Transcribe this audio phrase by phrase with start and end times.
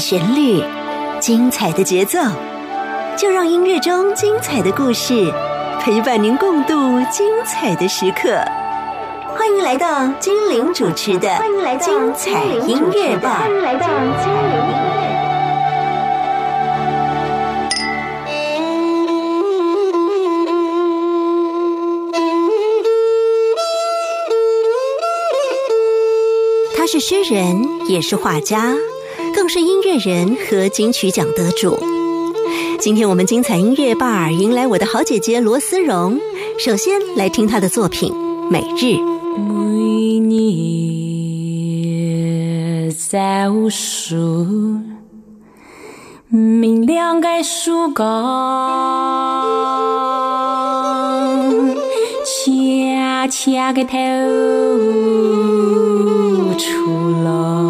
[0.00, 0.64] 旋律，
[1.20, 2.18] 精彩的节奏，
[3.16, 5.30] 就让音乐中精彩的故事
[5.78, 6.74] 陪伴您共度
[7.10, 8.40] 精彩的时刻。
[9.36, 11.28] 欢迎来到精灵主持的
[11.78, 13.42] 《精彩音乐吧》。
[13.46, 15.00] 欢迎来到精灵音乐。
[26.76, 28.74] 他是诗人，也是画家。
[29.52, 31.76] 是音乐人和金曲奖得主。
[32.78, 36.20] 今天我们精彩音乐吧迎来我的好姐姐罗思荣。
[36.56, 38.12] 首先来听她的作品
[38.48, 38.94] 《每日》。
[39.36, 40.20] 每
[42.86, 43.18] 日早
[43.68, 44.46] 树，
[46.28, 48.06] 明亮的树干，
[52.24, 53.90] 恰恰个头
[56.56, 56.68] 出
[57.24, 57.69] 来。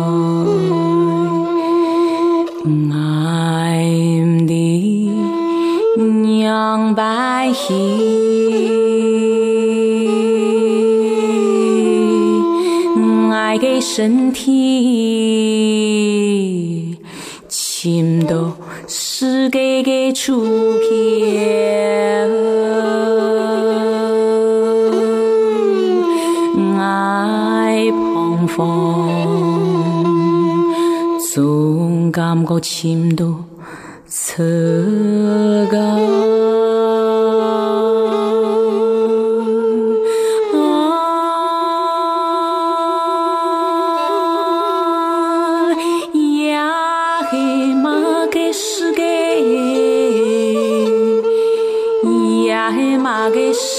[13.92, 14.46] 身体，
[17.48, 18.52] 情都
[18.86, 20.46] 是给给出
[20.78, 21.26] 去，
[26.78, 29.08] 爱碰风，
[31.34, 33.34] 总感觉情都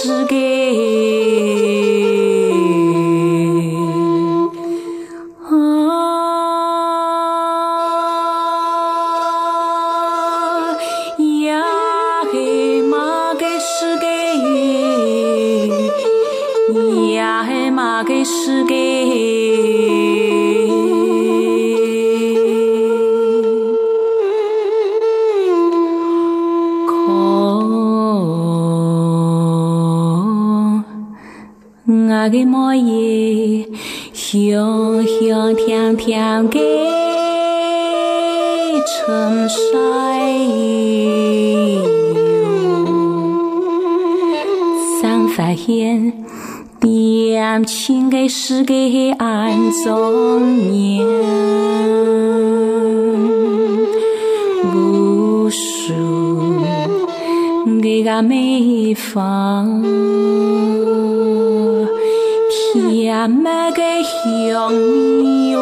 [0.03, 0.60] 是给。
[58.21, 59.81] 个个美方。
[62.83, 64.71] 甜蜜的香
[65.51, 65.57] 哟，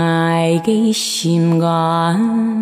[0.00, 2.55] 爱的心肝，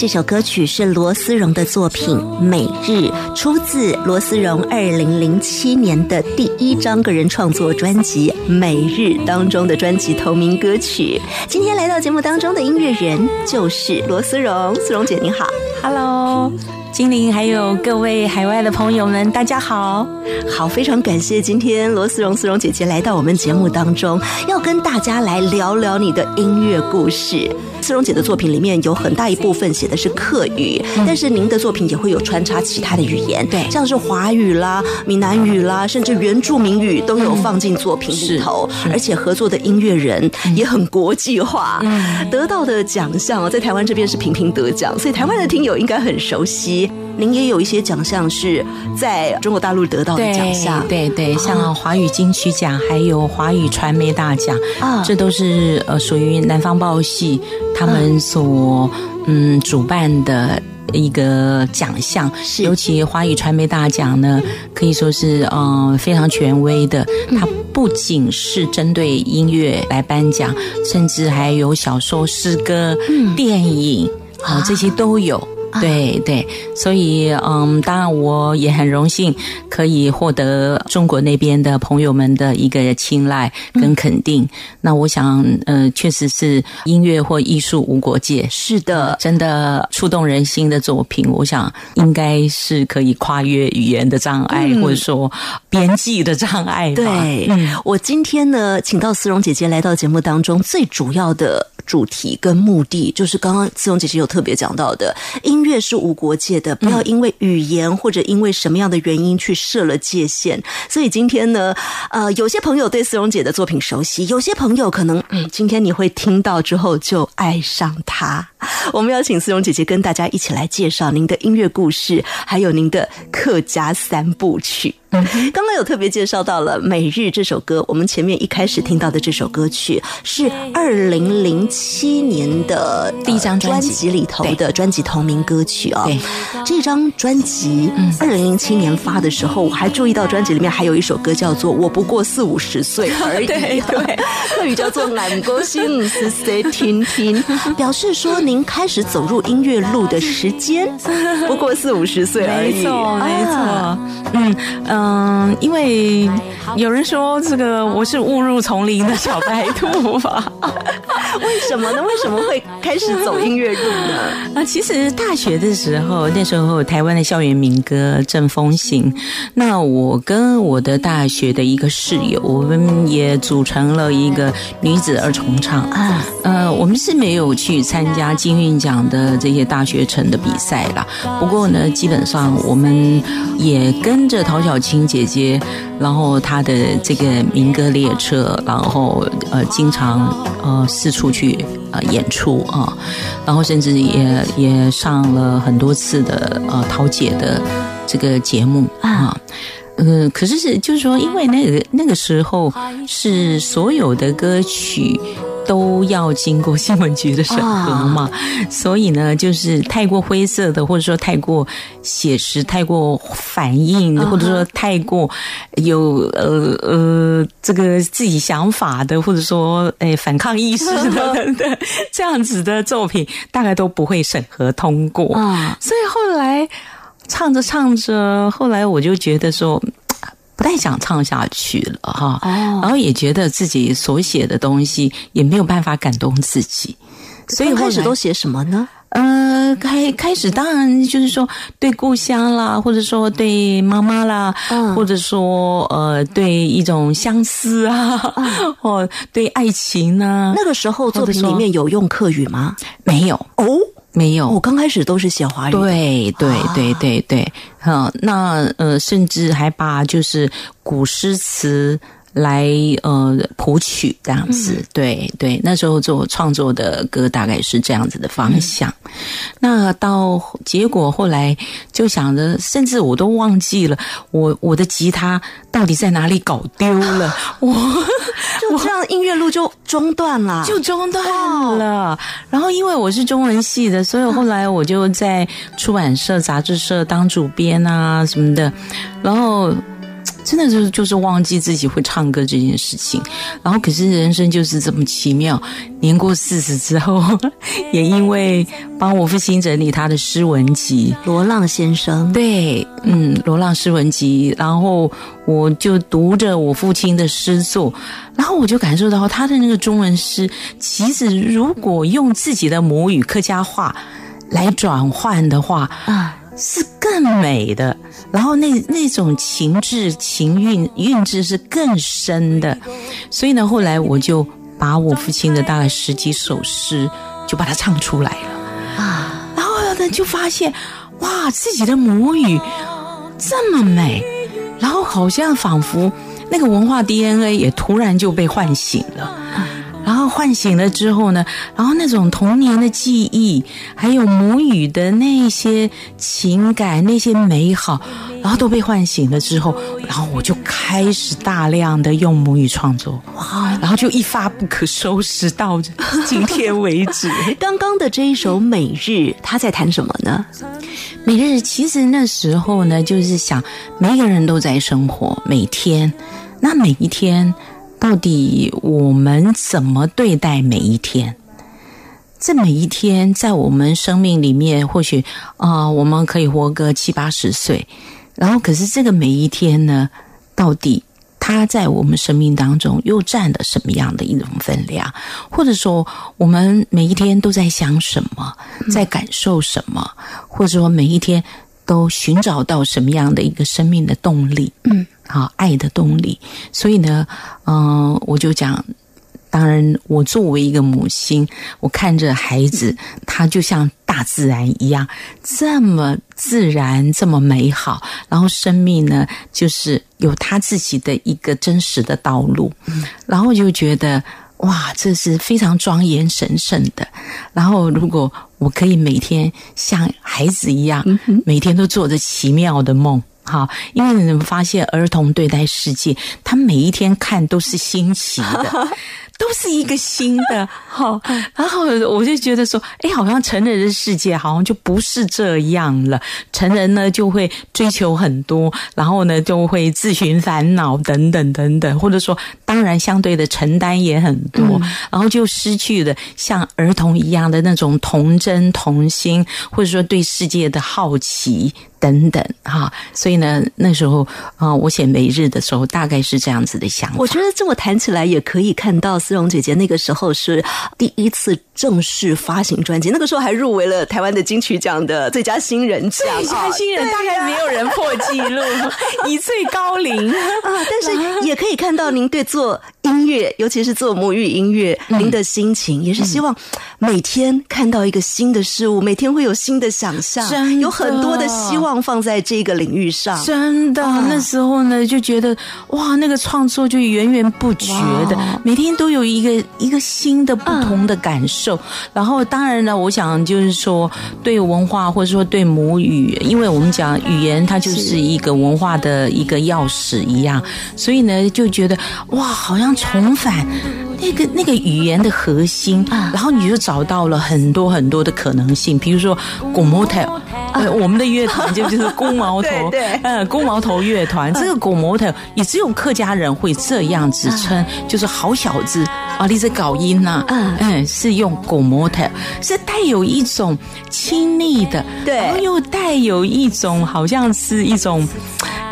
[0.00, 11.20] 这首歌曲是罗思荣的作品《每日》，出自罗思荣二零零七年的第一张个人创作专辑《每日》当中的专辑同名歌曲。
[11.46, 15.46] 今天来到节目当中的音乐人就是罗思荣，思荣姐您好
[15.82, 16.50] ，Hello。
[16.90, 20.08] 精灵，还有各位海外的朋友们，大家好，
[20.48, 24.18] 好，非常感谢今天罗思荣思荣姐姐来到我们节目当中，
[24.48, 27.54] 要跟大家来聊聊你的音乐故事。
[27.82, 41.82] 思荣姐的作品里面有很大一部分写的是客语，但是您的作品也会有穿插其他的语言，对，像是华语啦、闽南语啦，甚至原住民语都有放进作品里头，而且合作的音乐人也很国际化，
[42.30, 46.90] 得到的奖项在台湾这边是频频得奖，所以台湾的听友应该很熟悉。
[47.20, 48.64] 您也有一些奖项是
[48.98, 57.40] 在中国大陆得到的奖项，对对，像华语金曲奖，还有华语传媒大奖啊，这都是呃属于南方报系
[57.76, 58.90] 他们所
[59.26, 60.60] 嗯主办的
[60.92, 62.32] 一个奖项。
[62.58, 64.40] 尤其华语传媒大奖呢，
[64.74, 67.06] 可以说是嗯非常权威的，
[67.38, 70.54] 它不仅是针对音乐来颁奖，
[70.90, 72.96] 甚至还有小说、诗歌、
[73.36, 74.10] 电影
[74.42, 74.64] 啊。
[74.66, 75.46] 这些都有。
[75.80, 79.34] 对对，所以嗯，当然我也很荣幸
[79.68, 84.48] 可以获得中国那边的朋友们的一个青睐跟肯定。
[84.80, 95.30] 那我想，呃，确实是音乐或艺术无国界，是的，真的触动人心的作品，我想应该是可以跨越语言的障碍，或者说
[95.68, 96.92] 边际的障碍。
[96.94, 97.48] 对，
[97.84, 101.69] 我今天呢，请到思荣姐姐来到节目当中，最主要的。
[101.90, 110.62] 主题跟目的就是刚刚思荣姐姐有特别讲到的，音乐是无国界的，不要因为语言或者因为什么样的原因去设了界限。
[110.88, 111.74] 所以今天呢，
[112.10, 118.50] 呃，有些朋友对思荣姐的作品熟悉，有些朋友可能嗯，今天你会听到之后就爱上她。
[118.92, 124.94] 我们要请思荣姐姐跟大家一起来介绍您的音乐故事，还有您的客家三部曲。
[125.10, 125.24] 刚
[125.66, 134.10] 刚有特别介绍到了《每日》这首歌，我们前面一开始听到的这首歌曲是二零零七年的第一张专辑。
[134.10, 136.06] 里头的专辑同名歌曲啊。
[136.64, 137.90] 这张专辑
[138.20, 144.16] 二零零七年发的时候，我还注意到专辑里面还有一首歌叫做《我不过四五十岁而已》， 对对，
[144.54, 147.42] 客语叫做《俺歌心是谁听听》，
[147.74, 150.92] 表示说您开始走入音乐路的时间
[151.46, 153.98] 不过四五十岁而已，没错，没错，
[154.32, 154.56] 嗯
[154.88, 155.50] 嗯。
[155.50, 156.28] 嗯，因为
[156.74, 160.44] 有人说这个我是误入丛林的小白兔吧？
[161.40, 162.02] 为什么呢？
[162.02, 164.60] 为什么会开始走音乐路呢？
[164.60, 169.14] 啊， 其实大学的时候，那时候台湾的校园民歌正风行。
[169.54, 176.24] 那我跟我的大学的一个室友，我们也组成了一个女子二重唱啊。
[176.42, 181.06] 呃，我们是没有去参加金韵奖的这些大学城的比赛啦。
[181.38, 183.22] 不过呢，基本上我们
[183.56, 184.70] 也跟着陶小。
[184.80, 185.60] 青姐姐，
[185.98, 190.26] 然后她的这个民歌列车，然后呃，经常
[190.62, 192.96] 呃四处出去啊演出啊，
[193.44, 197.60] 然后甚至也也上了很多次的呃桃姐的
[198.06, 199.38] 这个节目啊，
[200.00, 202.72] 呃，可是是就是说，因为那个那个时候
[203.06, 205.20] 是所有的歌曲。
[205.66, 208.28] 都要经过新闻局的审核嘛，
[208.68, 211.64] 所以呢，就是太过灰色的，或者说太过
[212.02, 215.30] 写实、太过反应，或者说太过
[215.76, 221.78] 有呃呃这个自己想法的，或者说哎反抗意识的 等等
[222.10, 225.28] 这样子的作品，大概都不会审核通过。
[225.78, 226.68] 所以后来
[227.30, 229.82] 唱着唱着，后来我就觉得说。
[230.56, 232.38] 不太想唱下去了哈，
[232.82, 236.94] 然后也觉得自己所写的东西也没有办法感动自己，
[237.48, 238.86] 所以开始都写什么呢？
[239.08, 244.54] 呃，开开始当然就是说对故乡啦，或者说对妈妈啦，
[244.94, 248.18] 或者说呃对一种相思啊，
[248.82, 250.52] 或对爱情呢。
[250.54, 252.76] 那个时候作品里面有用客语吗？
[253.04, 253.66] 没有哦。
[254.12, 255.72] 没有，我刚开始都是写华语。
[255.72, 260.50] 对对对对对，哈，那呃，甚至还把就是
[260.82, 261.98] 古诗词。
[262.32, 262.68] 来
[263.02, 268.92] 呃谱曲这样子，对对，那时候做创作的歌大概是这样子的方向。
[269.58, 271.56] 那到结果后来
[271.92, 273.96] 就想着，甚至我都忘记了
[274.30, 275.40] 我我的吉他
[275.72, 277.74] 到底在哪里搞丢了， 我
[278.60, 282.16] 就这样音乐路就中断了，就中断了。
[282.48, 285.46] 然后因为我是中文系的，所以后来我就在
[285.76, 288.72] 出版社、杂志社当主编啊什么的，
[289.22, 289.74] 然后。
[290.42, 293.22] 真的就是就是忘记自己会唱歌这件事情，
[293.62, 295.60] 然后可是人生就是这么奇妙。
[296.00, 297.22] 年过四十之后，
[297.92, 298.66] 也因为
[298.98, 305.10] 帮我父亲整理他的诗文集，罗浪先生，对，嗯，罗浪诗文集，然后
[305.44, 307.92] 我就读着我父亲的诗作，
[308.34, 313.94] 然后我就感受到他的那个中文诗，其实如果用自己的母语客家话
[314.48, 316.36] 来转换的话，啊。
[316.60, 317.96] 是更美的，
[318.30, 322.76] 然后那那种情致情韵韵致是更深的，
[323.30, 324.46] 所以呢，后来我就
[324.78, 327.10] 把我父亲的大概十几首诗
[327.46, 329.02] 就把它唱出来了。
[329.02, 330.72] 啊，然后呢就发现
[331.20, 332.60] 哇，自己的母语
[333.38, 334.22] 这么美，
[334.78, 336.12] 然后好像仿佛
[336.50, 339.34] 那个文化 DNA 也突然就被唤醒了。
[340.04, 341.44] 然后唤醒了之后呢，
[341.76, 343.64] 然后那种童年的记忆，
[343.94, 348.00] 还有母语的那些情感、那些美好，
[348.42, 349.74] 然后都被唤醒了之后，
[350.06, 353.78] 然后我就开始大量的用母语创作，哇！
[353.80, 355.80] 然后就一发不可收拾到
[356.26, 357.30] 今天为止。
[357.60, 359.10] 刚刚的这一首《每日》，
[359.42, 360.44] 他在谈什么呢？
[361.24, 363.62] 《每日》其实那时候呢，就是想
[363.98, 366.12] 每个人都在生活，每天，
[366.60, 367.54] 那每一天。
[368.00, 371.36] 到底我们怎么对待每一天？
[372.38, 375.22] 这每一天在我们生命里面，或许
[375.58, 377.86] 啊，我们可以活个七八十岁。
[378.34, 380.08] 然后，可是这个每一天呢，
[380.54, 381.04] 到底
[381.38, 385.12] 它在我们生命当中又占了什么样的一种分量？
[385.50, 386.06] 或者说，
[386.38, 388.56] 我们每一天都在想什么，
[388.90, 390.10] 在感受什么？
[390.48, 391.44] 或者说，每一天
[391.90, 394.72] 都寻找到什么样的一个生命的动力？
[394.84, 395.04] 嗯。
[395.26, 396.38] 好，爱的动力。
[396.70, 397.26] 所以呢，
[397.64, 398.84] 嗯，我就讲，
[399.50, 401.44] 当然，我作为一个母亲，
[401.80, 405.04] 我看着孩子，他就像大自然一样，
[405.42, 408.00] 这么自然，这么美好。
[408.28, 412.72] 然后生命呢，就是有他自己的一个真实的道路。
[413.26, 414.22] 然后就觉得，
[414.60, 417.06] 哇，这是非常庄严神圣的。
[417.52, 421.04] 然后，如果我可以每天像孩子一样，
[421.46, 423.22] 每天都做着奇妙的梦。
[423.42, 428.88] 好，因为你们发现儿童对待世界，他每一天看都是新奇的。
[429.40, 431.18] 都是一个新的， 好，
[431.56, 436.20] 然后我就觉得说，哎，好像成人的世界好像就不是这样了。
[436.52, 444.78] 成人呢就会追求很多，然后呢就会自寻烦恼等等等等，或者说，当然相对的承担也很多，
[445.10, 452.92] 然后就失去了像儿童一样的那种童真童心，或者说对世界的好奇等等，哈。
[453.14, 457.16] 所以呢，那时候啊，我写《每日》的时候，大概是这样子的想法。
[457.18, 459.18] 我觉得这么谈起来，也可以看到。
[459.30, 460.60] 思蓉姐姐那个时候是
[460.98, 466.26] 第一次正式发行专辑，那个时候还入围了台湾的金曲奖的最佳新人奖。
[466.38, 468.60] 最佳新人大概没有人破纪录，
[469.30, 470.36] 一岁高龄啊！
[470.64, 476.52] 但是也可以看到您对做音乐，尤其是做母语音乐，您的心情也是希望
[476.98, 483.40] 每天看到一个新的事物，每天会有新的想象，有很多的希望放在这个领域上。
[483.44, 485.56] 真的，那时候呢就觉得
[485.90, 487.92] 哇，那个创作就源源不绝
[488.28, 489.19] 的，每天都有。
[489.20, 491.78] 有一个一个新的不同的感受，
[492.12, 494.10] 然后当然呢，我想就是说
[494.42, 500.62] 对文化或者说对母语，因为我们讲语言它就是一个文化的一个钥匙一样，
[500.96, 501.96] 所以呢就觉得
[502.28, 503.66] 哇，好像重返
[504.20, 509.36] 那个那个语言的核心，然后你就找到了很多很多的可能性，比如说
[509.72, 510.26] 古摩特。
[510.72, 522.28] 呃，我们的乐团就就是公毛头， 对，嗯，公毛头乐团，这个公毛头也只有客家人会这样子称，就是好小子啊，你是搞音呐，嗯嗯，是用狗模特，
[522.60, 523.76] 是带有一种
[524.08, 528.28] 亲昵的，对，然后又带有一种好像是一种。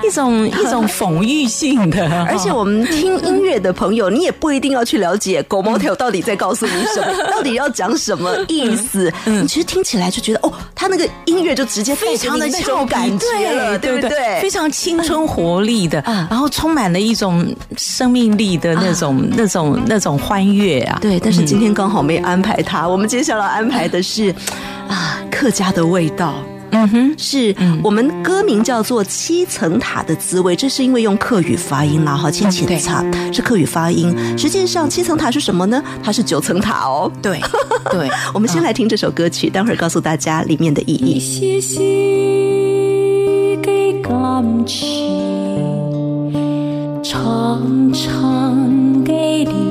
[0.09, 9.13] 一种 一种讽喻性的，而且我们听音乐的朋友，你也不一定要去了解《狗毛条》到底在告诉你什么， 到底要讲什么意思。
[9.27, 14.41] 你其实听起来就觉得，哦，他那个音乐就直接非常的那种感觉了，对不对？
[14.41, 17.47] 非常青春活力的，然后充满了一种
[17.77, 20.99] 生命力的那种、那种、那种欢悦啊！
[21.03, 24.35] 对，但是今天刚好没安排他，我们接下来安排的是
[24.89, 26.35] 啊，客家的味道。
[26.71, 34.15] 嗯哼，是我们歌名叫做《七层塔的滋味》，这是因为用客语发音啦，哈，七层塔是客语发音。
[34.39, 35.83] 实际上，七层塔是什么呢？
[36.03, 37.11] 它是九层塔哦。
[37.23, 37.41] 对，
[37.91, 41.19] 对，我们先来听这首歌曲，待会儿告诉大家里面的意义。
[47.03, 49.13] 长长的
[49.45, 49.68] 流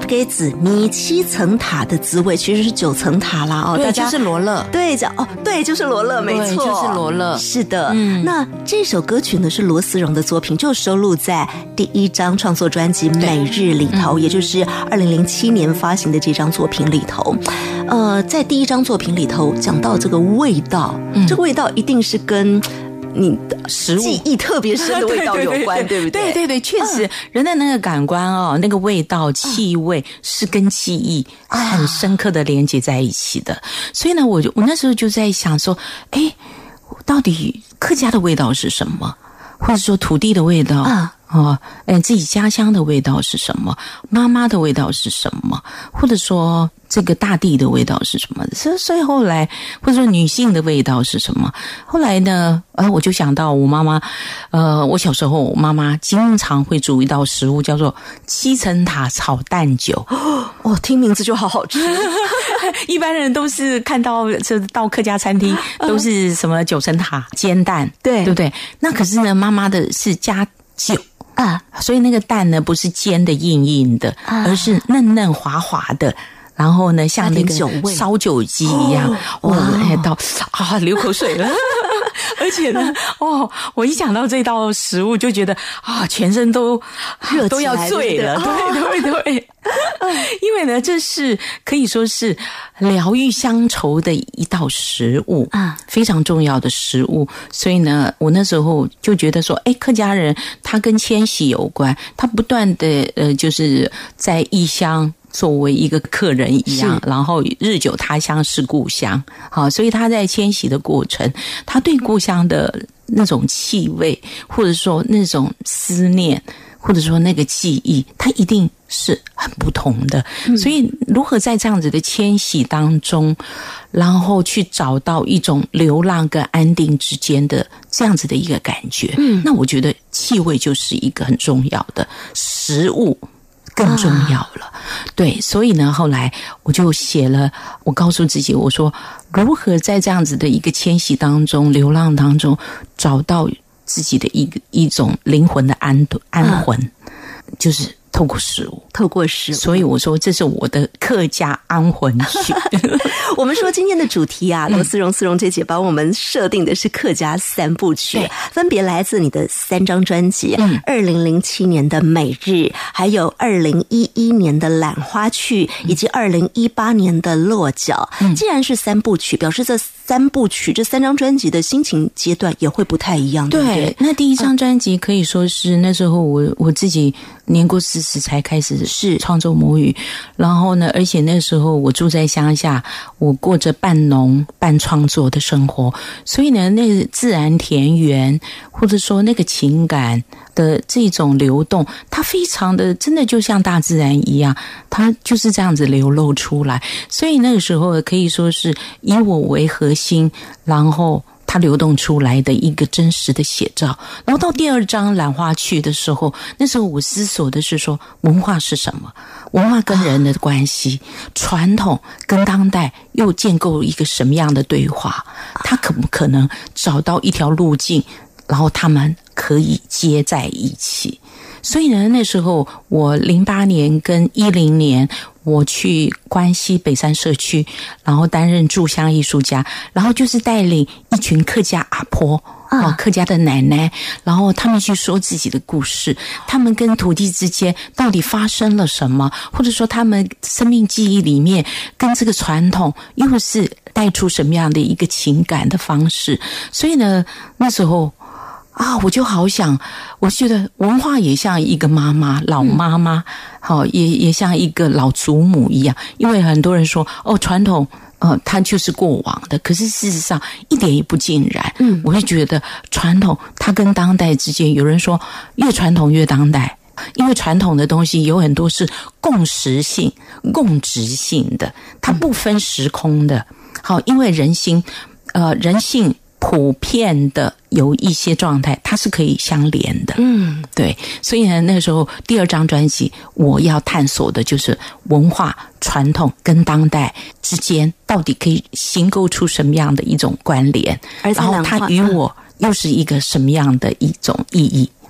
[0.00, 7.90] 给子迷七层塔的滋味，其实是九层塔啦哦，大家就是罗勒，对，讲哦，对，就是罗勒，没错，就是罗勒，是的。
[7.94, 17.36] 嗯，那这首歌曲呢是罗思荣的作品，就收录在第一张创作专辑《每日》里头，也就是二零零七年发行的这张作品里头。
[17.88, 20.94] 呃，在第一张作品里头讲到这个味道，
[21.26, 22.60] 这个味道一定是跟。
[23.16, 26.32] 你的食物记忆特别深的味道有关， 对不对？
[26.32, 33.62] 对对对，确实，人的那个感官哦，那个味道、气味是跟记忆很深刻的连接在一起的。
[33.92, 35.76] 所以呢，我就我那时候就在想说，
[36.10, 36.34] 哎，
[37.04, 39.14] 到底客家的味道是什么？
[39.58, 40.82] 或者说土地的味道
[41.26, 41.38] 啊？
[41.38, 43.76] 哦，嗯，自己家乡的味道是什么？
[44.08, 45.62] 妈妈的味道是什么？
[45.92, 46.70] 或者说？
[46.86, 48.46] 这个大地的味道是什么？
[48.52, 49.48] 所，所以后来，
[49.80, 51.52] 或者说女性的味道是什么？
[51.84, 52.62] 后来呢？
[52.74, 54.00] 呃，我就想到我妈妈，
[54.50, 57.92] 呃，我小时候，我妈妈经常会煮一道食物，叫做
[58.28, 60.06] 七层塔炒蛋酒。
[60.62, 61.80] 哦，听名字就好好吃。
[62.86, 68.52] 一般人都是看到这到客家餐厅 都是什么九层塔煎蛋，对对不对？
[68.78, 70.94] 那可是呢，妈妈的是加酒
[71.34, 76.14] 啊，所以那个蛋呢不是煎的硬硬的，而是嫩嫩滑滑的。
[76.56, 77.52] 然后呢，像那个
[77.92, 79.10] 烧酒鸡一样，
[79.42, 79.56] 哇，
[80.04, 80.16] 到
[80.52, 81.48] 啊流口水了。
[82.38, 86.80] 而且呢，哦，我一想到这道食物，就觉得啊，全身都
[87.30, 88.40] 热都要醉了。
[88.40, 89.48] 对对对，
[90.42, 92.36] 因为呢，这是可以说是
[92.78, 97.28] 疗愈乡愁的一道食物啊，非常重要的食物。
[97.50, 105.12] 所以呢，我那时候就觉得说，哎，客家人他跟迁徙有关，他不断的呃，就是在异乡。
[105.34, 109.20] 作为一个客人一样，然后日久他乡是故乡，
[109.50, 111.28] 好，所以他在迁徙的过程，
[111.66, 114.16] 他对故乡的那种气味，
[114.46, 116.40] 或者说那种思念，
[116.78, 120.24] 或者说那个记忆，他一定是很不同的。
[120.56, 123.34] 所以，如何在这样子的迁徙当中，
[123.90, 133.18] 然后去找到一种流浪跟安定之间的这样子的一个感觉，嗯，那我觉得气味就是一个很重要的食物。
[133.74, 134.72] 更重要了，
[135.14, 136.32] 对，所以呢，后来
[136.62, 137.50] 我就写了，
[137.82, 138.92] 我告诉自己，我说
[139.32, 142.56] 如何在这样子的一个迁徙当中、流浪当中，
[142.96, 143.48] 找到
[143.84, 146.90] 自己的一个一种灵魂的安安魂，
[147.58, 147.94] 就是。
[148.14, 152.54] 透过食物，透过食物，所以我说这是我的客家安魂曲。
[153.36, 158.20] 我们说今天的主题啊，罗思荣、思荣姐姐帮我们设定的是客家三部曲，
[158.52, 168.08] 分别来自你的三张专辑：二零零七年的《每日》，还有二零一一年的《懒花去》，以及二零一八年的《落脚》。
[168.36, 173.50] 既然是三部曲，表示这三部曲这三张专辑的心情阶段也会不太一样。
[173.50, 177.12] 对，那第一张专辑可以说是那时候我我自己。
[177.46, 179.96] 年过四十才开始是创作母语，
[180.36, 182.84] 然后呢，而且那时候我住在乡下，
[183.18, 185.92] 我过着半农半创作的生活，
[186.24, 188.38] 所以呢，那个自然田园
[188.70, 190.22] 或者说那个情感
[190.54, 194.54] 的这种流动，它非常的真的就像大自然一样，
[194.88, 200.30] 它就是这样子流露出来，所以那个时候可以说是以我为核心，
[200.64, 201.24] 然后。
[201.54, 209.14] 它流动出来的一个真实的写照，然后到第二章《兰花去》的时候，那时候我思索的是说，文化是什么？
[209.52, 210.98] 文化跟人的关系，
[211.32, 215.24] 传统跟当代又建构一个什么样的对话？
[215.62, 218.02] 它可不可能找到一条路径，
[218.48, 221.20] 然后他们可以接在一起？
[221.62, 225.08] 所以呢，那时候我零八年跟一零年。
[225.44, 227.64] 我去关西北山社区，
[228.02, 233.92] 然后担任驻乡艺术家，然后就是带领一群客家阿婆啊，客家的奶奶，
[234.24, 241.64] 然后他们去说自己的故事，他们跟土地之间到底发生了什么，或者说他们生命记忆里面
[241.96, 246.40] 跟这个传统又是带出什么样的一个情感的方式？
[246.72, 247.24] 所以呢，
[247.58, 248.12] 那时候。
[248.74, 249.78] 啊，我就好想，
[250.18, 253.22] 我觉得文化也像一个妈妈，老妈妈，
[253.60, 255.94] 好，也也像一个老祖母一样。
[256.18, 257.86] 因为很多人说，哦，传统，
[258.18, 261.72] 呃，它就是过往的，可是事实上一点也不尽然。
[261.78, 262.60] 嗯，我会觉得
[262.90, 265.20] 传统它跟当代之间，有人说
[265.54, 266.76] 越传统越当代，
[267.14, 268.88] 因为传统的东西有很多是
[269.20, 270.12] 共识性、
[270.52, 273.46] 共执性的，它不分时空的。
[273.82, 274.82] 好，因为人心，
[275.32, 276.12] 呃，人性。
[276.46, 280.14] 普遍的有一些状态，它是可以相连的。
[280.18, 294.88] 嗯，对，所以呢，那个时候第二张专辑，我要探索的就是文化传统跟当代之间到底可以形构出什么样的一种关联，然后它与我又是一个什么样的一种意义。
[295.02, 295.03] 嗯，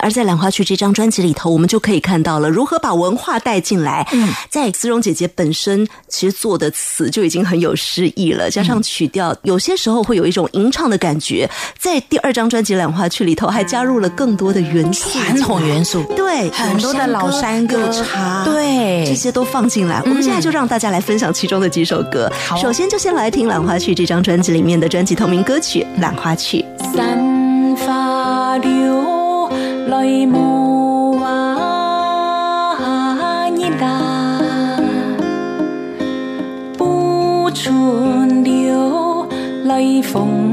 [0.00, 4.06] 而在《兰花区》这张专辑里头，我们就可以看到了如何把文化带进来。
[4.12, 11.48] 嗯，在丝绒姐姐本身其实做的词就已经很有诗意了，加上曲调，有些时候会有一种吟唱的感觉。
[11.78, 20.00] 在第二张专辑《兰花区》里头，还加入了更多的元素，传统元素，对，很多的老山歌、茶，对，这些都放进来。
[20.04, 22.30] 我们现在就让大家来分享其中的几首歌。
[22.60, 26.64] 首先就先来听《兰花区》这张专辑里面的专辑同名歌曲《兰花去》。
[26.94, 29.17] 散发流。
[29.88, 31.26] 来无话
[33.56, 33.86] 一答，
[36.76, 39.26] 不春流
[39.64, 40.47] 来风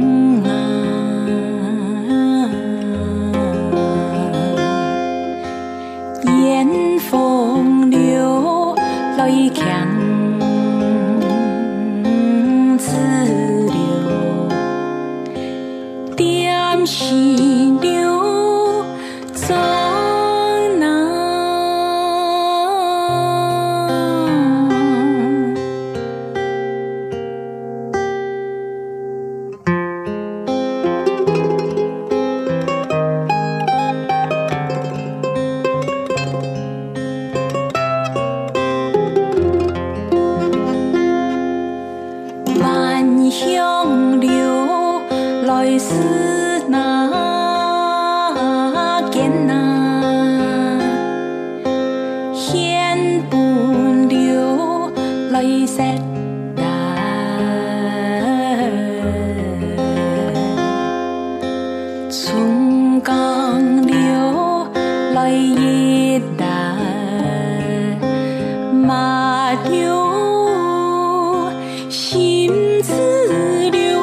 [72.86, 74.00] 四流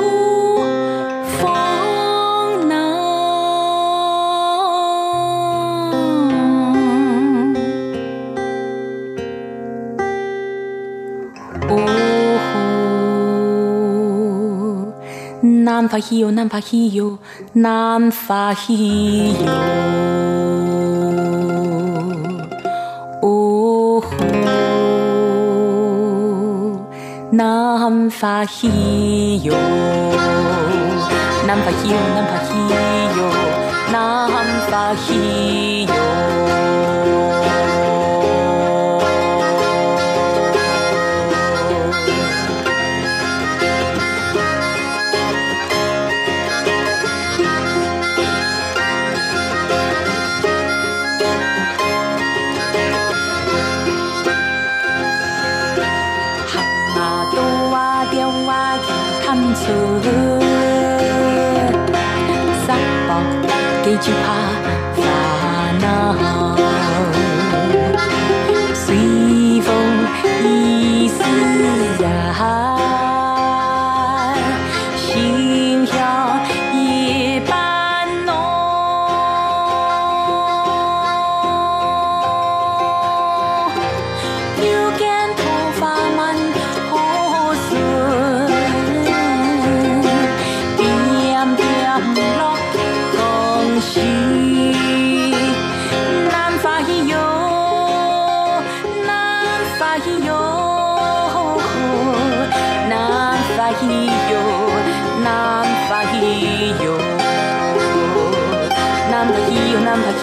[1.38, 2.74] 风呢
[15.64, 17.18] 南法依哟南法依哟
[17.52, 20.01] 南法依哟
[28.22, 29.50] 남바히요.
[31.44, 33.22] 남바히요 남바히요.
[33.90, 35.32] 남바히요.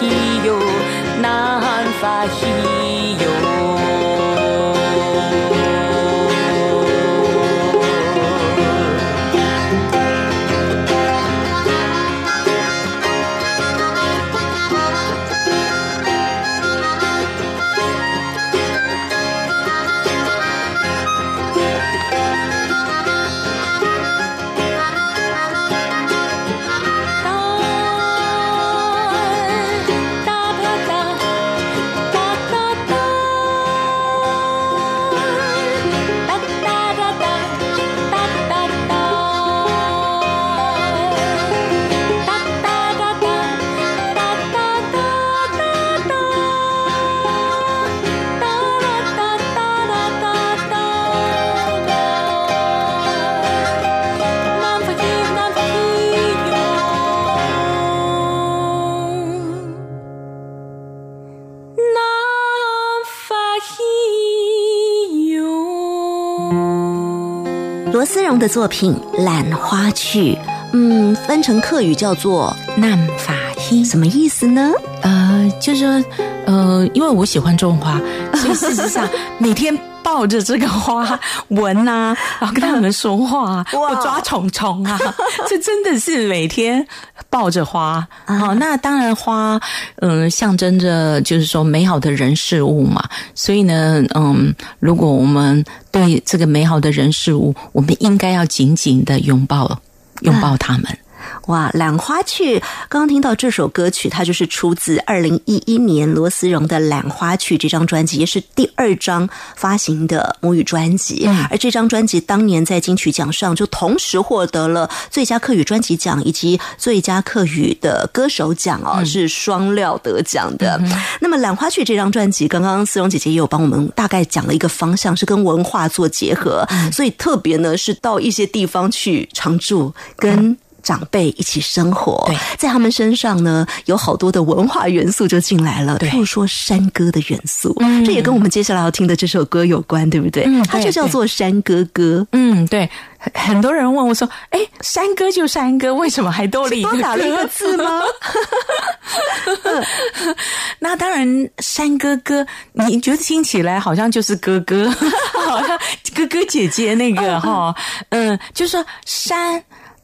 [0.00, 0.58] 咿呦，
[1.20, 2.69] 难发稀。
[68.60, 68.94] 作品
[69.24, 70.34] 《兰花曲》，
[70.74, 73.32] 嗯，翻成客语叫做难法
[73.70, 74.70] 音什么意思呢？
[75.00, 76.04] 呃，就是说，
[76.44, 77.98] 呃，因为我喜欢种花，
[78.34, 81.18] 所以事实上每天抱着这个花
[81.48, 85.00] 闻啊， 然后跟他们说话啊，我抓虫虫啊，
[85.48, 86.86] 这真的是每天
[87.30, 88.06] 抱着花。
[88.26, 89.58] 好、那当然花，
[89.96, 93.08] 嗯、象征着就是说美好的人事物嘛。
[93.34, 99.80] 所以呢，嗯，如果我们对这个美好的人事物，我们应该要紧紧的拥抱，
[100.22, 100.86] 拥抱他们。
[101.50, 102.58] 哇，《兰花曲》
[102.88, 111.24] 刚刚听到这首歌曲，它就是出自二零一一年罗思荣的《兰花曲》这张专辑，也是第二张发行的母语专辑。
[111.26, 120.80] 嗯而这张专辑当年在金曲奖上就同时获得了最佳客语专辑奖以及最佳客语的歌手奖哦，是双料得奖的。
[121.20, 130.56] 那么《兰花曲》这张专辑，刚刚思荣姐姐也有帮我们大概讲了一个方向，是跟文化做结合，所以特别呢是到一些地方去常驻跟。
[130.82, 136.08] 长辈一起生活，在他们身上呢，有好多的文化元素就进来了，对。
[136.10, 138.04] 譬如说山歌的元素，嗯。
[138.04, 140.44] 这也跟我们接下来要听的这首歌有关，对不对？
[140.46, 142.26] 嗯它就叫做山歌歌。
[142.32, 142.88] 嗯，对，
[143.18, 148.00] 很很多人问我说：“哎，山歌就山歌，为什么还多了一个字吗？
[150.78, 154.90] 那当然，山哥哥，你觉得听起来好像就是哥哥，
[155.46, 155.78] 好像
[156.14, 157.74] 哥哥姐姐那个哈，
[158.10, 159.62] 嗯，就是说山。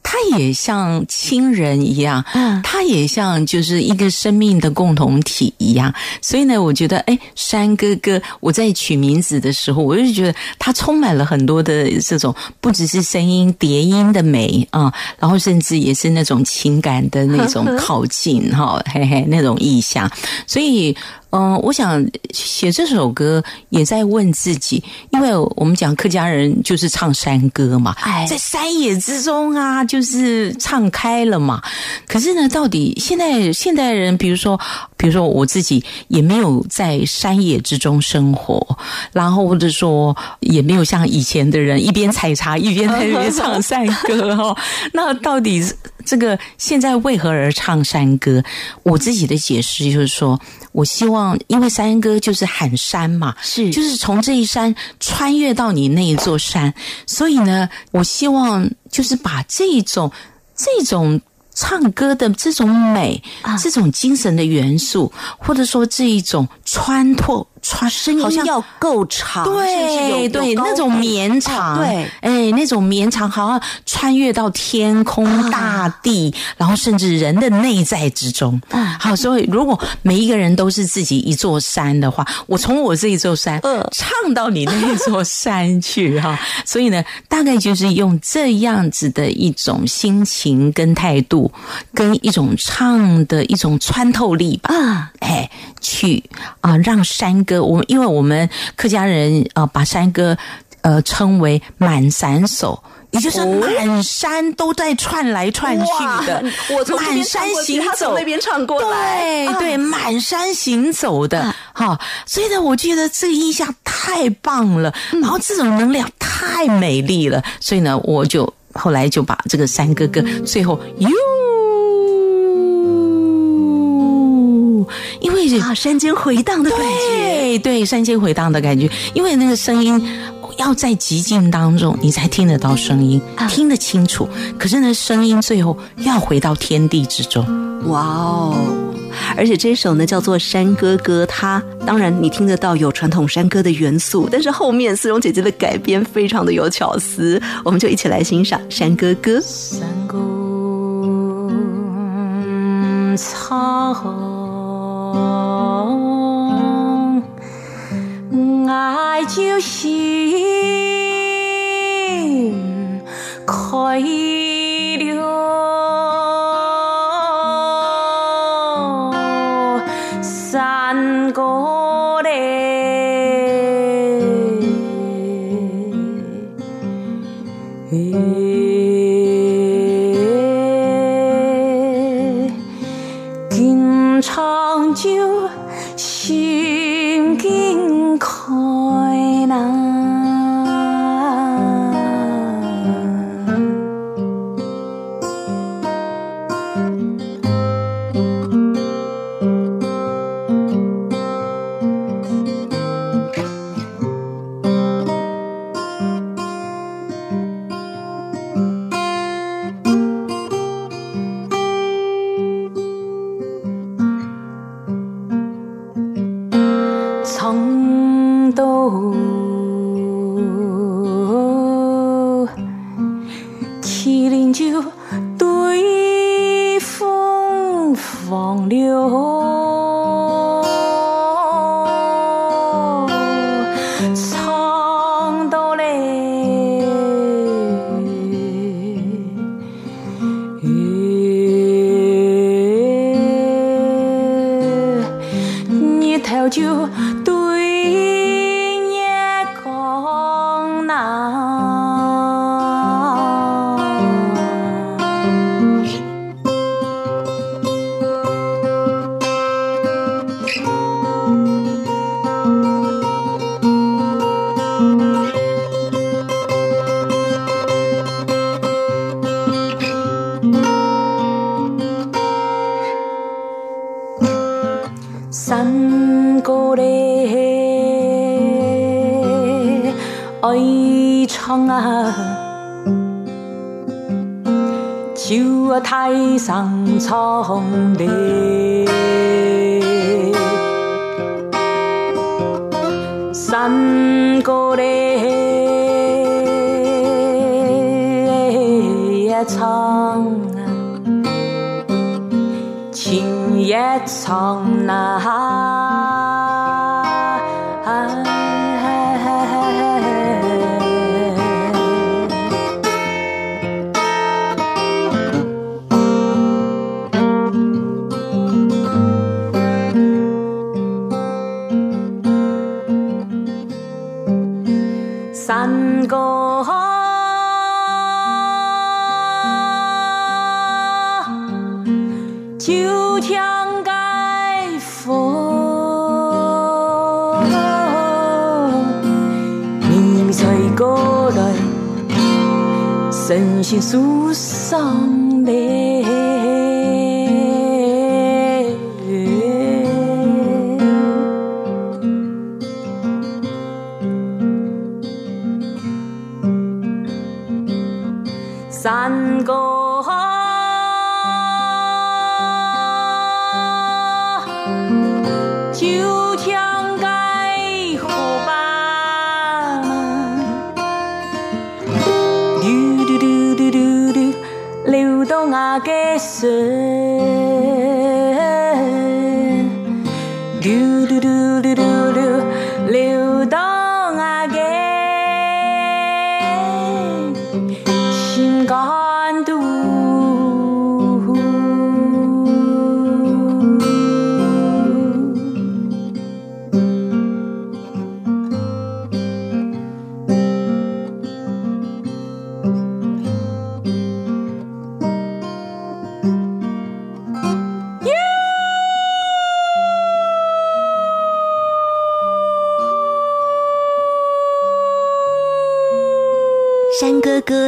[0.09, 5.93] 它也像亲人一样，嗯它也像就是一个生命的共同体一样。
[6.21, 20.09] 所以呢，我觉得，哎，山哥哥，我在取名字的时候，我就觉得他充满了很多的这种，不只是声音叠音的美啊，然后甚至也是那种情感的那种靠近哈，嘿嘿，那种意象。
[20.47, 20.95] 所以，
[21.31, 27.95] 嗯，我想写这首歌也在问自己，因为我们讲客家人就是唱山歌嘛，
[28.29, 31.61] 在山野之中啊，就是唱开了嘛。
[32.07, 34.59] 可是呢，到底现在现代人，比如说，
[34.95, 38.77] 比如说我自己也没有在山野之中生活，
[39.11, 44.55] 然后或者说也没有像以前的人一边采茶一边在那边唱山歌哦。
[44.93, 45.61] 那到底
[46.07, 48.41] 这个现在为何而唱山歌？
[48.83, 50.39] 我自己的解释就是说。
[50.71, 56.71] 我希望，因为山歌就是喊山嘛，是，就是从这一山穿越到你那一座山，
[57.07, 60.11] 所以呢，我希望就是把这种
[60.55, 61.19] 这种。
[61.59, 63.19] 唱歌的这种美，
[63.59, 78.59] 这种精神的元素，或者说这一种穿透穿声音要够长，对对，那种绵长，对，哎，那种绵长，好像穿越到天空、大地，然后甚至人的内在之中。
[78.99, 86.39] 好，所以如果每一个人都是自己一座山的话，我从我这一座山唱到你那一座山去 哈。
[86.65, 91.51] 所以呢，大概就是用这样子的一种心情跟态度。
[91.93, 95.49] 跟一种唱的一种穿透力吧，啊，哎，
[95.81, 96.23] 去
[96.61, 100.37] 啊，让山歌，我们因为我们客家人啊，把山歌
[100.81, 108.15] 呃称为满山手，也就是满山都在串来串去的，我从满山行走。
[108.17, 121.09] 那边唱过来，对对，满山行走的哈，所以呢，我觉得这个印象太棒了，然后这种能量太美丽了，所以呢，我就后来就把这个山哥哥最后又。
[125.19, 126.85] 因为啊，山间回荡的感觉，
[127.17, 128.89] 对对，山间回荡的感觉。
[129.13, 130.01] 因为那个声音
[130.57, 134.27] 要在寂静当中，你才听得到声音，听得清楚。
[134.57, 137.45] 可是呢，声音最后要回到天地之中。
[137.87, 138.55] 哇哦！
[139.35, 149.39] 而且这首呢叫做《山歌歌》，它当然你听得到有传统山歌的元素，但是后面思蓉姐姐的改编非常的有巧思，我们就一起来欣赏《山歌歌》。
[149.41, 150.17] 山歌
[153.15, 154.36] 唱。
[158.69, 159.73] 爱就心
[163.45, 163.55] 开
[164.99, 165.13] 了，
[170.21, 172.27] 山歌嘞，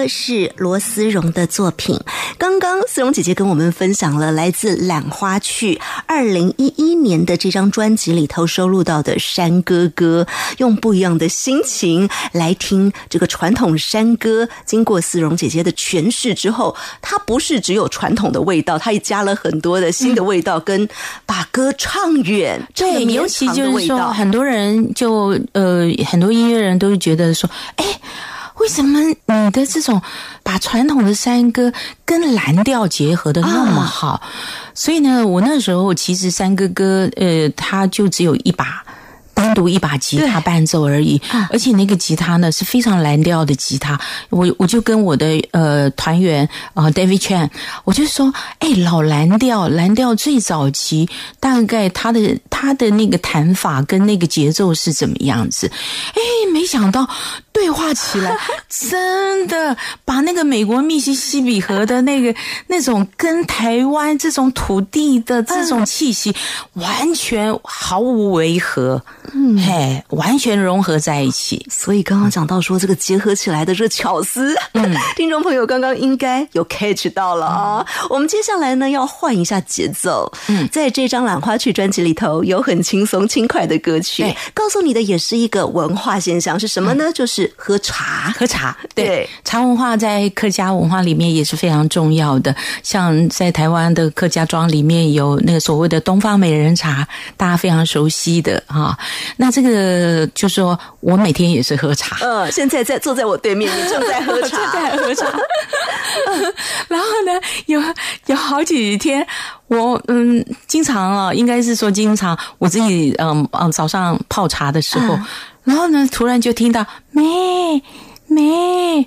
[0.10, 1.98] 是罗思荣的作品。
[2.38, 10.26] 刚刚思荣姐姐跟我们分享了来自懒花趣二零一一年的这张专辑里头收录到的山歌歌，
[10.58, 14.50] 用不一样的心情来听这个传统山歌。
[14.66, 20.90] 经过思荣姐姐的诠释之后，它不是只有传统的味道，它也加了很多的新的味道，跟
[21.26, 22.60] 把歌唱远。
[22.74, 27.86] 唱对，尤其就是说，很多人就呃，很多音乐人都是觉得说，哎。
[28.60, 29.16] 为什么你
[29.52, 30.02] 的这种
[30.44, 31.72] 把传统的山歌
[32.06, 34.22] 跟蓝调结合的那么好？
[34.74, 38.84] 所以呢，我那时候其实山歌歌，呃，它就只有一把。
[39.32, 43.98] 单独一把吉他伴奏而已，而且那个吉他呢是非常蓝调的吉他。
[44.30, 47.50] 我我就跟我的呃团员啊、呃、David Chan，
[47.86, 51.08] 我就说，哎，老蓝调，蓝调最早期
[51.40, 55.72] 大概他的他的那个弹法跟那个节奏是怎么样子？
[56.16, 57.08] 哎，没想到
[57.52, 58.36] 对话起来，
[58.70, 59.76] 真的
[60.06, 62.34] 把那个美国密西西比河的那个
[62.68, 66.36] 那种跟台湾这种土地的这种气息，
[66.74, 69.02] 完全毫无违和。
[69.34, 71.66] 嗯，嘿，完全融合在一起。
[71.70, 77.86] 所以刚刚讲到说这个结合起来的这个巧思，嗯， 听众朋友刚刚应该有 catch 到了啊。
[78.10, 87.12] 我们接下来呢要换一下节奏，嗯，在这张《兰花曲》专辑里头有很轻松轻快的歌曲对，告诉你的也是一个文化现象，是什么呢？
[87.14, 88.34] 就是喝茶。
[88.38, 92.56] 喝茶，对对茶文化在客家文化里面也是非常重要的。
[92.84, 98.98] 像在台湾的客家庄里面有那个所谓的东方美人茶，大家非常熟悉的哈。
[99.38, 105.26] 那这个就说我每天也是喝茶，嗯， 现在在坐在我对面，你正在喝茶， 正在喝茶。
[106.88, 107.82] 然后呢，有
[108.28, 109.26] 有好几天，
[109.68, 115.26] 我嗯，经常啊，应该是说经常我自己嗯嗯早上泡茶的时候，嗯
[115.70, 117.24] 然后呢，突然就听到咩
[118.26, 119.06] 咩，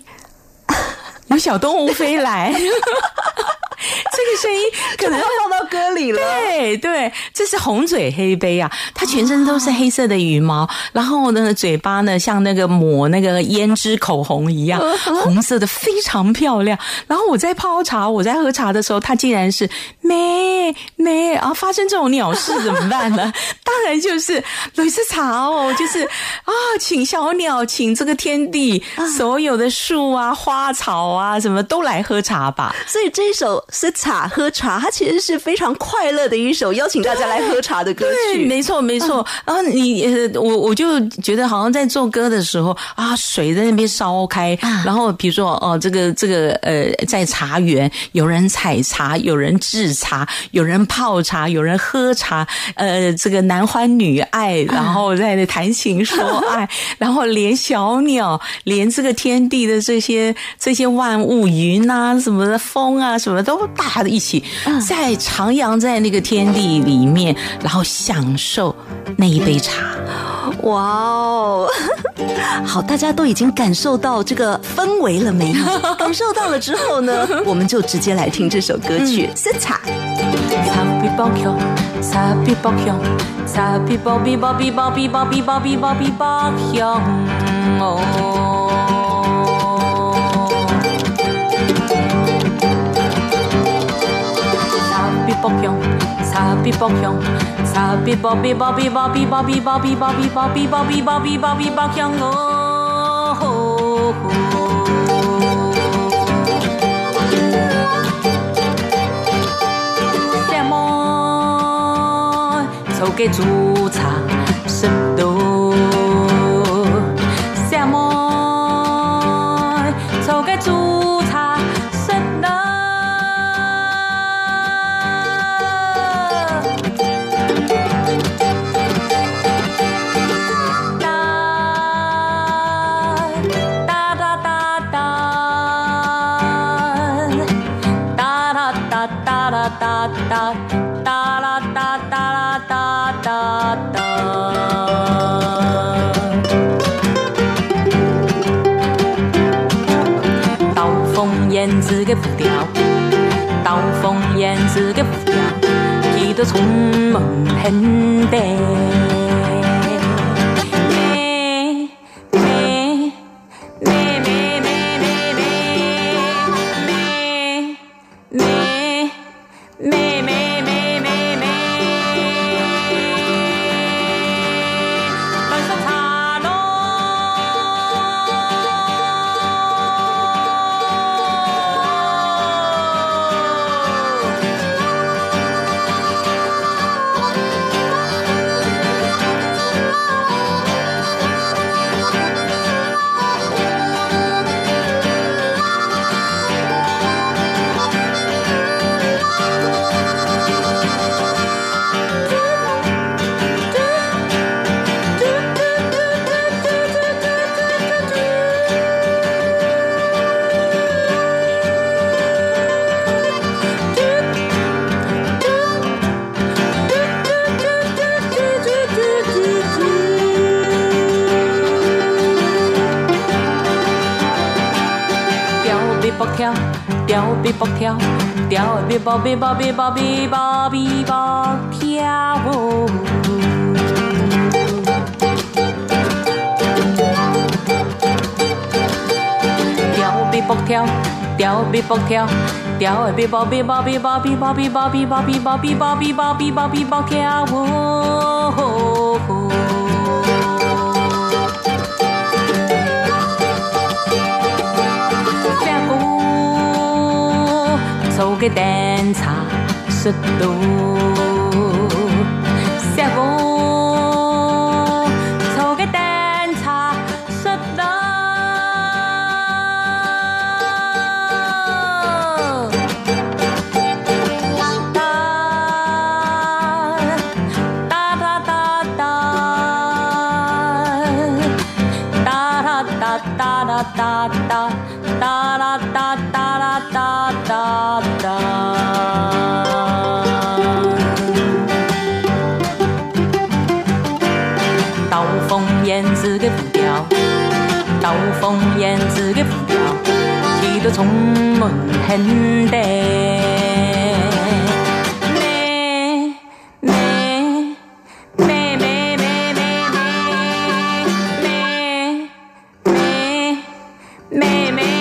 [1.32, 4.60] 有小动物飞来， 这个声音
[4.96, 6.20] 可能放到歌里了。
[6.20, 14.80] 对对，这是红嘴黑杯啊，它全身都是黑色的羽毛，然后呢，嘴巴呢像那个抹那个胭脂口红一样，
[15.22, 16.78] 红色的，非常漂亮。
[17.06, 19.68] 然后我在泡茶，我在喝茶的时候，它竟然是
[20.00, 21.52] 咩咩啊！
[21.54, 23.32] 发生这种鸟事怎么办呢？
[23.64, 24.42] 当然就是
[24.76, 28.82] 类似茶哦，就是啊，请小鸟，请这个天地
[29.16, 32.74] 所有的树啊、花草啊，什么都来喝茶吧。
[32.86, 38.46] 所以这一首是茶喝茶，它其实是非常快乐的一首邀请大家来喝茶的歌对，曲。
[38.46, 39.24] 没错没错。
[39.44, 56.18] 然后你呃，我我就觉得好像在做歌的时候啊，水在那边烧开，然后比如说哦，这个这个呃，在茶园有人采茶，有人制茶，有人泡茶，有人喝茶，呃，这个男欢女爱，然后在那谈情说
[56.48, 56.68] 爱，
[56.98, 64.44] 然后连小鸟，连这个天地的这些这些万物，云啊什么的，风啊什么都大的一起，
[64.86, 68.74] 在徜徉在那个天地里面，然后享受
[69.16, 69.82] 那一杯茶。
[70.62, 71.68] 哇哦，
[72.64, 75.64] 好，大家都已经感受到这个氛围了没有？
[75.98, 79.80] 感受到了之后呢，我们就直接来听这首歌曲《色茶》。
[80.62, 80.84] 茶
[96.82, 97.14] 宝强，
[97.64, 104.12] 傻逼宝贝宝贝宝贝宝贝宝贝宝贝宝贝宝贝宝贝宝贝宝强哦。
[110.50, 112.66] 什么？
[112.98, 114.41] 做个主场。
[156.44, 156.66] 做充
[157.12, 157.22] 满
[157.62, 159.21] 很。
[228.98, 232.90] Bobby, Bobby, Bobby, Bobby, Bobby, Bob Pierrot.
[239.96, 240.90] Pierrot, Bebop, Pierrot,
[241.38, 242.30] Pierrot, Bebop, Pierrot.
[242.78, 247.72] Pierrot, Bebop, Bebop, Bebop, Bobby, Bobby, Bobby, Bobby, Bobby, Bobby, Bobby, Bobby, Bobby, Pierrot.
[258.22, 259.44] 有几盏茶
[259.90, 261.11] 摔到。
[300.92, 301.70] 总门
[302.06, 302.76] 很低。
[314.30, 314.91] 妹妹。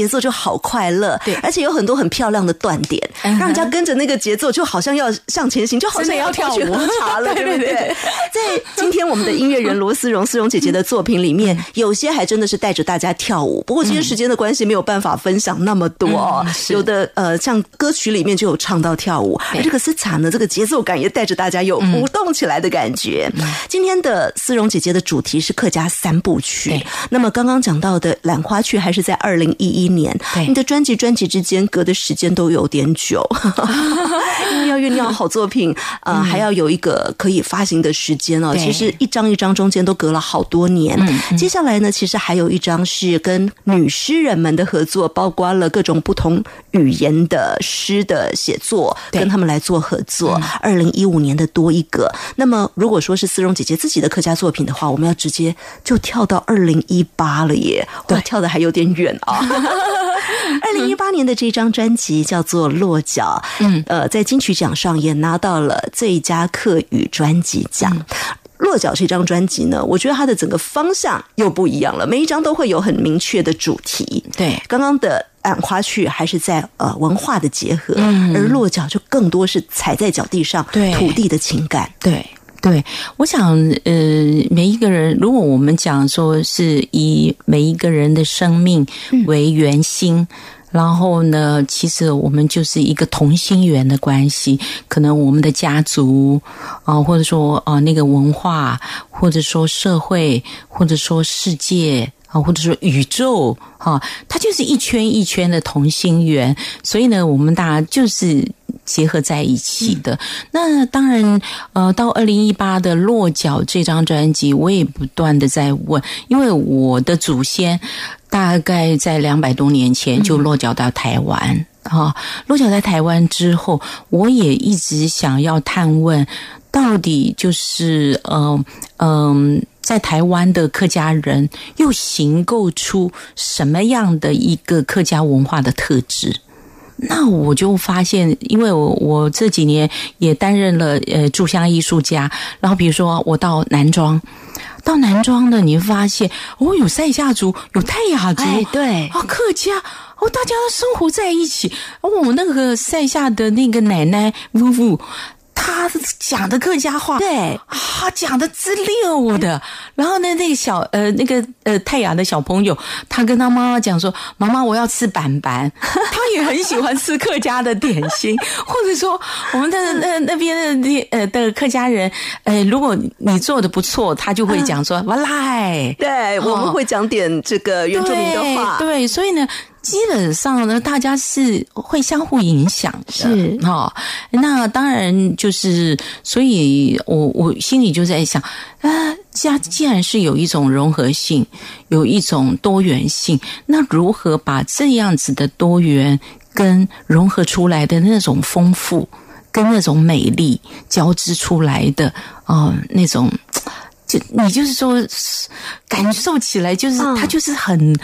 [0.00, 1.34] 节奏就好快乐，对。
[1.42, 6.72] 而且有很多很漂亮的断点，嗯让人家跟着那个节奏，就好像要向前行，就好像要跳舞。
[6.72, 7.44] 喝茶了， 对。
[7.44, 7.96] 对不对
[8.76, 23.30] 今天我们的音乐人罗思荣思荣姐姐的作品里面，有些还真的是带着大家跳舞，不过今天时间的关系，没有办法分享那么多有的呃，像歌曲里面就有唱到跳舞，而这个斯卡呢，这个节奏感也带着大家有舞动起来的感觉。
[23.68, 26.80] 今天的思荣姐姐的主题是客家三部曲，
[27.10, 30.46] 那么刚刚讲到的《兰花曲》还是在二零一一年，对。
[30.46, 33.24] 你的专辑专辑之间隔的时间都有点久，
[34.52, 38.56] 因为要酝酿好作品，呃，还要有一个可以发行的时间哦。
[38.56, 40.98] 其实一张一张中间都隔了好多年。
[41.36, 50.40] 接下来呢，其实还有一张是跟女诗人们的合作，包括了各种不同语言的诗的写作，跟他们来做合作。
[50.60, 52.12] 二零一五年的多一个。
[52.36, 59.40] 那么如果说是思荣姐姐自己的客家作品的话，我们要直接就跳到二零一八了耶，哇，跳的还有点远啊。
[60.62, 67.96] 二零一八年的这张专辑叫做《落脚》，嗯，呃，在金曲奖上也拿到了最佳客语专辑奖。
[68.58, 74.22] 落脚这张专辑呢，我觉得它的整个方向又不一样了，每一张都会有很明确的主题。
[74.36, 81.90] 对刚刚的暗花去还是在呃文化的结合，嗯而落脚就更多是踩在脚地上，对土地的情感。
[81.98, 82.24] 对
[82.60, 82.84] 对，
[83.16, 83.92] 我想，呃，
[84.50, 88.86] 每一个人，如果我们讲说是以每一个人的生命
[89.26, 90.26] 为圆心。
[90.72, 94.56] 然后呢，其实我们就是一个同心圆的关系，
[94.86, 96.40] 可能我们的家族
[96.84, 98.80] 啊、或者说啊、那个文化，
[99.10, 106.54] 或者说社会，或者说世界啊，或者说宇宙哈、它就是一圈一圈的同心圆。
[106.84, 108.46] 所以呢，我们大家就是
[108.90, 110.18] 结合在一起的。
[110.50, 111.40] 那当然，
[111.72, 117.78] 呃，到二零一八的《落脚》这张专辑，我也不断的在问，因为我的祖先
[118.28, 121.66] 大概在两百多年前就落脚到台湾。
[121.84, 122.14] 哈、
[122.48, 123.80] 落脚在台湾之后，
[124.10, 126.26] 我也一直想要探问，
[126.72, 128.64] 到底就是嗯
[128.98, 136.40] 嗯、在台湾的客家人又形构出什么样的一个客家文化的特质？
[137.08, 139.88] 那我就发现，因为我我这几年
[140.18, 142.30] 也担任了呃驻乡艺术家，
[142.60, 144.20] 然后比如说我到南庄，
[144.84, 149.76] 到南庄的，你会发现哦，有塞夏族，有泰雅族，哎，对，哦，客家
[150.18, 151.72] 哦，大家都生活在一起。
[152.02, 155.00] 哦，我那个塞下的那个奶奶夫妇，
[155.62, 157.28] 她讲的客家话，对
[157.66, 159.60] 啊，讲的之溜的。
[159.94, 162.76] 然后呢，那个小呃那个呃泰雅的小朋友，
[163.10, 165.70] 他跟他妈妈讲说：“妈妈，我要吃板板。
[165.78, 168.34] ”他也很喜欢吃客家的点心，
[168.66, 169.20] 或者说
[169.52, 172.10] 我们的那那边的那呃的客家人，
[172.44, 179.46] 呃，如果你做的不错，他就会讲说：“哇来。”对，我们会讲点这个原住民的话，对，对，所以呢，
[179.82, 183.92] 基本上呢，大家是会相互影响的，是哈、
[184.30, 188.42] 那当然就是，所以我我心里就在想，
[188.80, 188.90] 啊，
[189.30, 191.46] 既既然是有一种融合性，
[191.88, 196.18] 有一种多元性，那如何把这样子的多元
[196.52, 199.08] 跟融合出来的那种丰富，
[199.50, 202.12] 跟那种美丽交织出来的，
[202.46, 203.30] 哦、那种。
[204.06, 204.96] 就你就是说，
[205.86, 207.94] 感受起来就是嗯它就是很，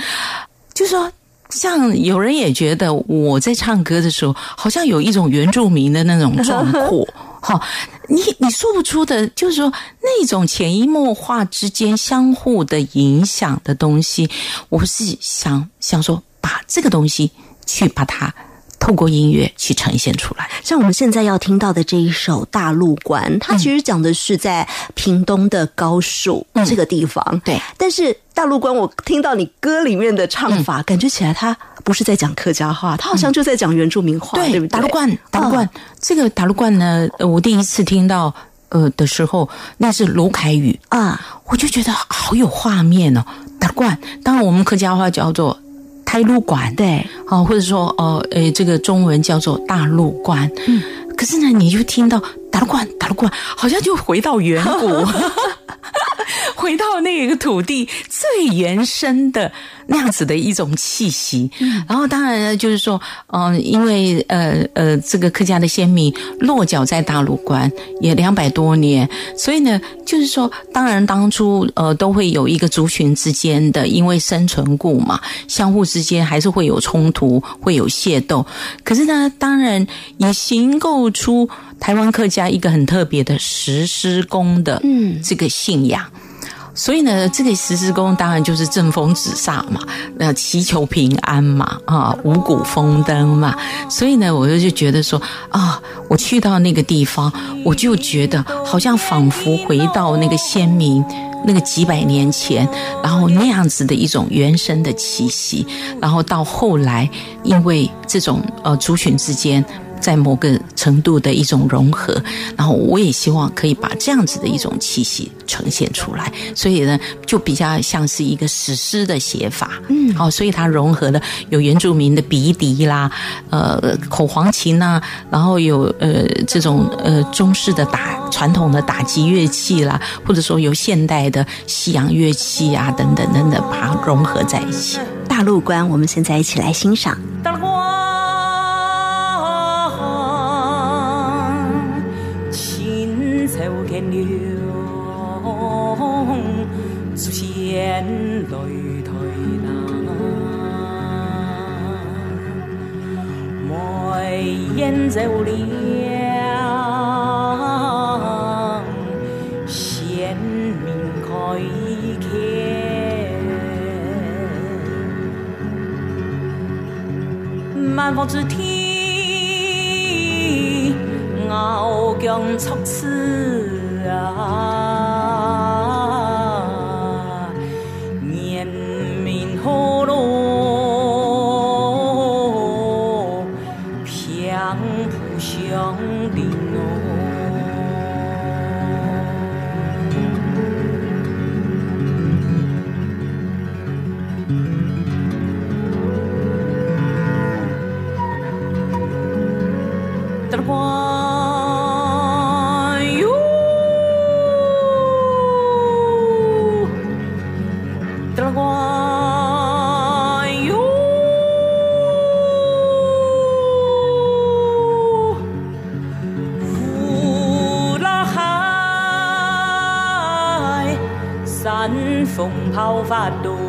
[0.73, 1.11] 就是说，
[1.51, 7.07] 像有人也觉得我在唱歌的时候，好像有一种原住民的那种壮阔，
[7.41, 7.61] 哈，
[8.09, 9.73] 你你说不出的，就是说
[10.03, 14.29] 那种潜移默化之间相互的影响的东西，
[14.69, 17.31] 我是想想说，把这个东西
[17.65, 18.35] 去把它
[18.79, 20.49] 透过音乐去呈现出来。
[20.63, 27.41] 像我们现在要听到的这一首《大陆关》，它其实讲的是在屏东的高树这个地方。
[27.45, 28.03] 对，但是
[28.37, 34.69] 《大陆关》，我听到你歌里面的唱法，感觉起来他不是在讲客家话，他好像就在讲原住民话，对不对？
[34.69, 35.67] 打陆冠，打陆冠，
[35.99, 38.33] 这个打陆冠呢，呃我第一次听到
[38.69, 43.25] 呃的时候，那是卢凯宇，啊，我就觉得好有画面哦。
[43.59, 45.59] 打陆冠，当然我们客家话叫做
[46.05, 50.83] 台陆馆，对，啊，或者说呃呃，这个中文叫做大陆关，嗯，
[51.17, 52.23] 可是呢，你就听到
[52.53, 54.87] 打陆冠，打陆冠，好像就回到远古。
[56.57, 59.53] 回到那个土地最原生的
[59.87, 61.49] 那样子的一种气息，
[61.87, 78.45] 然后当然呢，就是说，嗯、因为呃呃，这个客家的先民落脚在大陆关也两百多年，所以呢，就是说，当然当初呃都会有一个族群之间的，因为生存故嘛，相互之间还是会有冲突，会有械斗。
[78.83, 79.87] 可是呢，当然
[80.17, 81.49] 也形构出
[81.79, 86.05] 台湾客家一个很特别的石狮公的嗯这个信仰。
[86.77, 89.81] 所以呢，这个十字弓当然就是正风止煞嘛，
[90.17, 93.57] 那祈求平安嘛，啊，五谷丰登嘛。
[93.89, 97.33] 所以呢，我就就觉得说，啊，我去到那个地方，
[97.65, 101.05] 我就觉得好像仿佛回到那个先民。
[101.45, 102.69] 那个几百年前，
[103.05, 105.65] 然后那样子的一种原生的气息，
[106.01, 107.09] 然后到后来，
[107.45, 109.65] 因为这种呃族群之间。
[110.01, 112.21] 在某个程度的一种融合，
[112.57, 121.21] 然后我也希望可以把这样子的一种气息呈现出来，所以呢，就比较像是一个史诗的写法，嗯，好，所以它融合了
[121.51, 123.11] 有原住民的鼻笛啦，
[123.51, 134.99] 呃，口簧琴呐，然后有呃这种呃中式的打传统的打击乐器啦，或者说有现代的西洋乐器啊等等等等，把它融合在一起。
[135.29, 137.19] 大陆观，我们现在一起来欣赏。
[147.77, 147.85] 演
[155.11, 155.51] 奏了
[159.67, 160.87] 先民
[161.23, 161.29] 开
[162.21, 162.29] 腔，
[167.97, 170.95] 万方之天，
[171.51, 174.76] 傲江出此啊！
[223.31, 223.66] 头发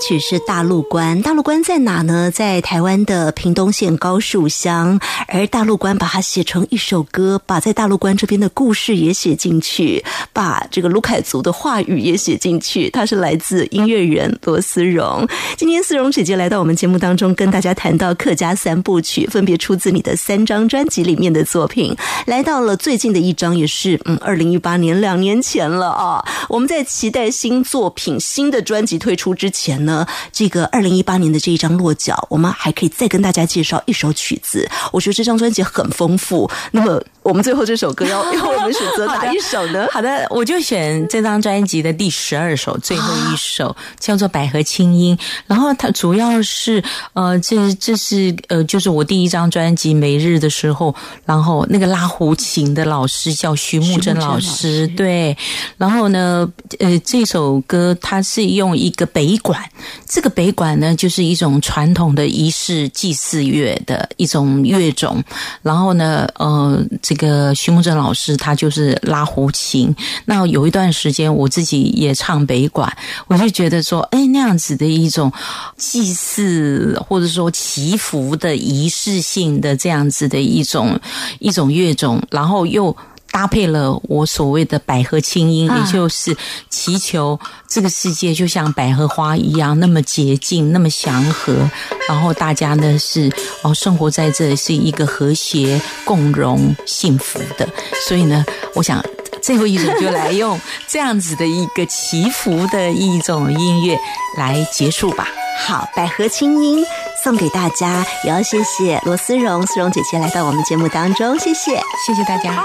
[0.00, 2.30] 曲是《大陆关》，大陆关在哪呢？
[2.30, 4.98] 在台湾的屏东县高树乡，
[5.28, 12.88] 而大陆关把它写成一首歌，把在大陆关这边的故事也写进去，把这个卢凯族的话语也写进去。
[12.90, 15.28] 它是来自音乐人罗思荣。
[15.56, 21.94] 今天思荣姐姐来到我们节目当中，跟大家谈到客家三部曲，分别出自你的三张专辑里面的作品。
[22.26, 26.24] 来到了最近的一张，也是嗯，二零一八年两年前了啊。
[26.48, 29.89] 我们在期待新作品、新的专辑推出之前呢，
[30.32, 34.68] 这个二零一八年的这一张落脚，我们还可以再跟大家介绍一首曲子。
[34.92, 36.50] 我觉得这张专辑很丰富。
[36.72, 39.86] 那么，我们最后这首歌要 要我们选择哪一首呢？
[39.92, 45.16] 好的，我就选这张专辑的第十二首，最后一首叫做《百合清音》。
[45.46, 46.82] 然后它主要是
[47.12, 55.36] 呃，这这是呃，就是我第一张专辑《每日》的时候，然后那个拉胡琴的老师叫徐木真老师，对。
[55.76, 59.62] 然后呢，呃，这首歌它是用一个北管，
[60.08, 65.22] 这个北管呢，就是一种传统的仪式祭祀乐的一种乐种。
[65.62, 66.84] 然后呢，呃。
[67.02, 69.94] 这个徐木正老师他就是拉胡琴，
[70.26, 72.94] 那有一段时间我自己也唱北管，
[73.26, 75.32] 我就觉得说，哎，那样子的一种
[75.76, 80.98] 祭祀或者说祈福的仪式性的这样子的一种
[81.38, 82.94] 一种乐种，然后又。
[83.30, 86.36] 搭配了我所谓的百合清音，也就是
[86.68, 91.70] 祈求这个世界就像百合花一样那么洁净、那么祥和，
[92.08, 93.30] 然后大家呢是
[93.62, 97.68] 哦生活在这是一个和谐、共荣、幸福的。
[98.06, 99.02] 所以呢，我想
[99.42, 103.98] 最后一首就来用这样子的一个祈福的一种音乐
[104.36, 105.26] 来结束吧。
[105.66, 106.84] 好，百合清音
[107.22, 112.64] 送给大家，也要谢谢罗思荣、思荣姐姐来到我们节目当中，谢谢，谢谢大家。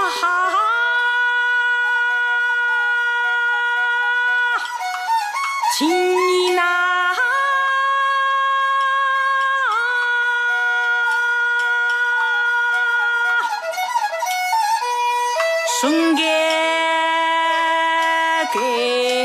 [5.78, 6.86] 请你那
[18.52, 19.15] 相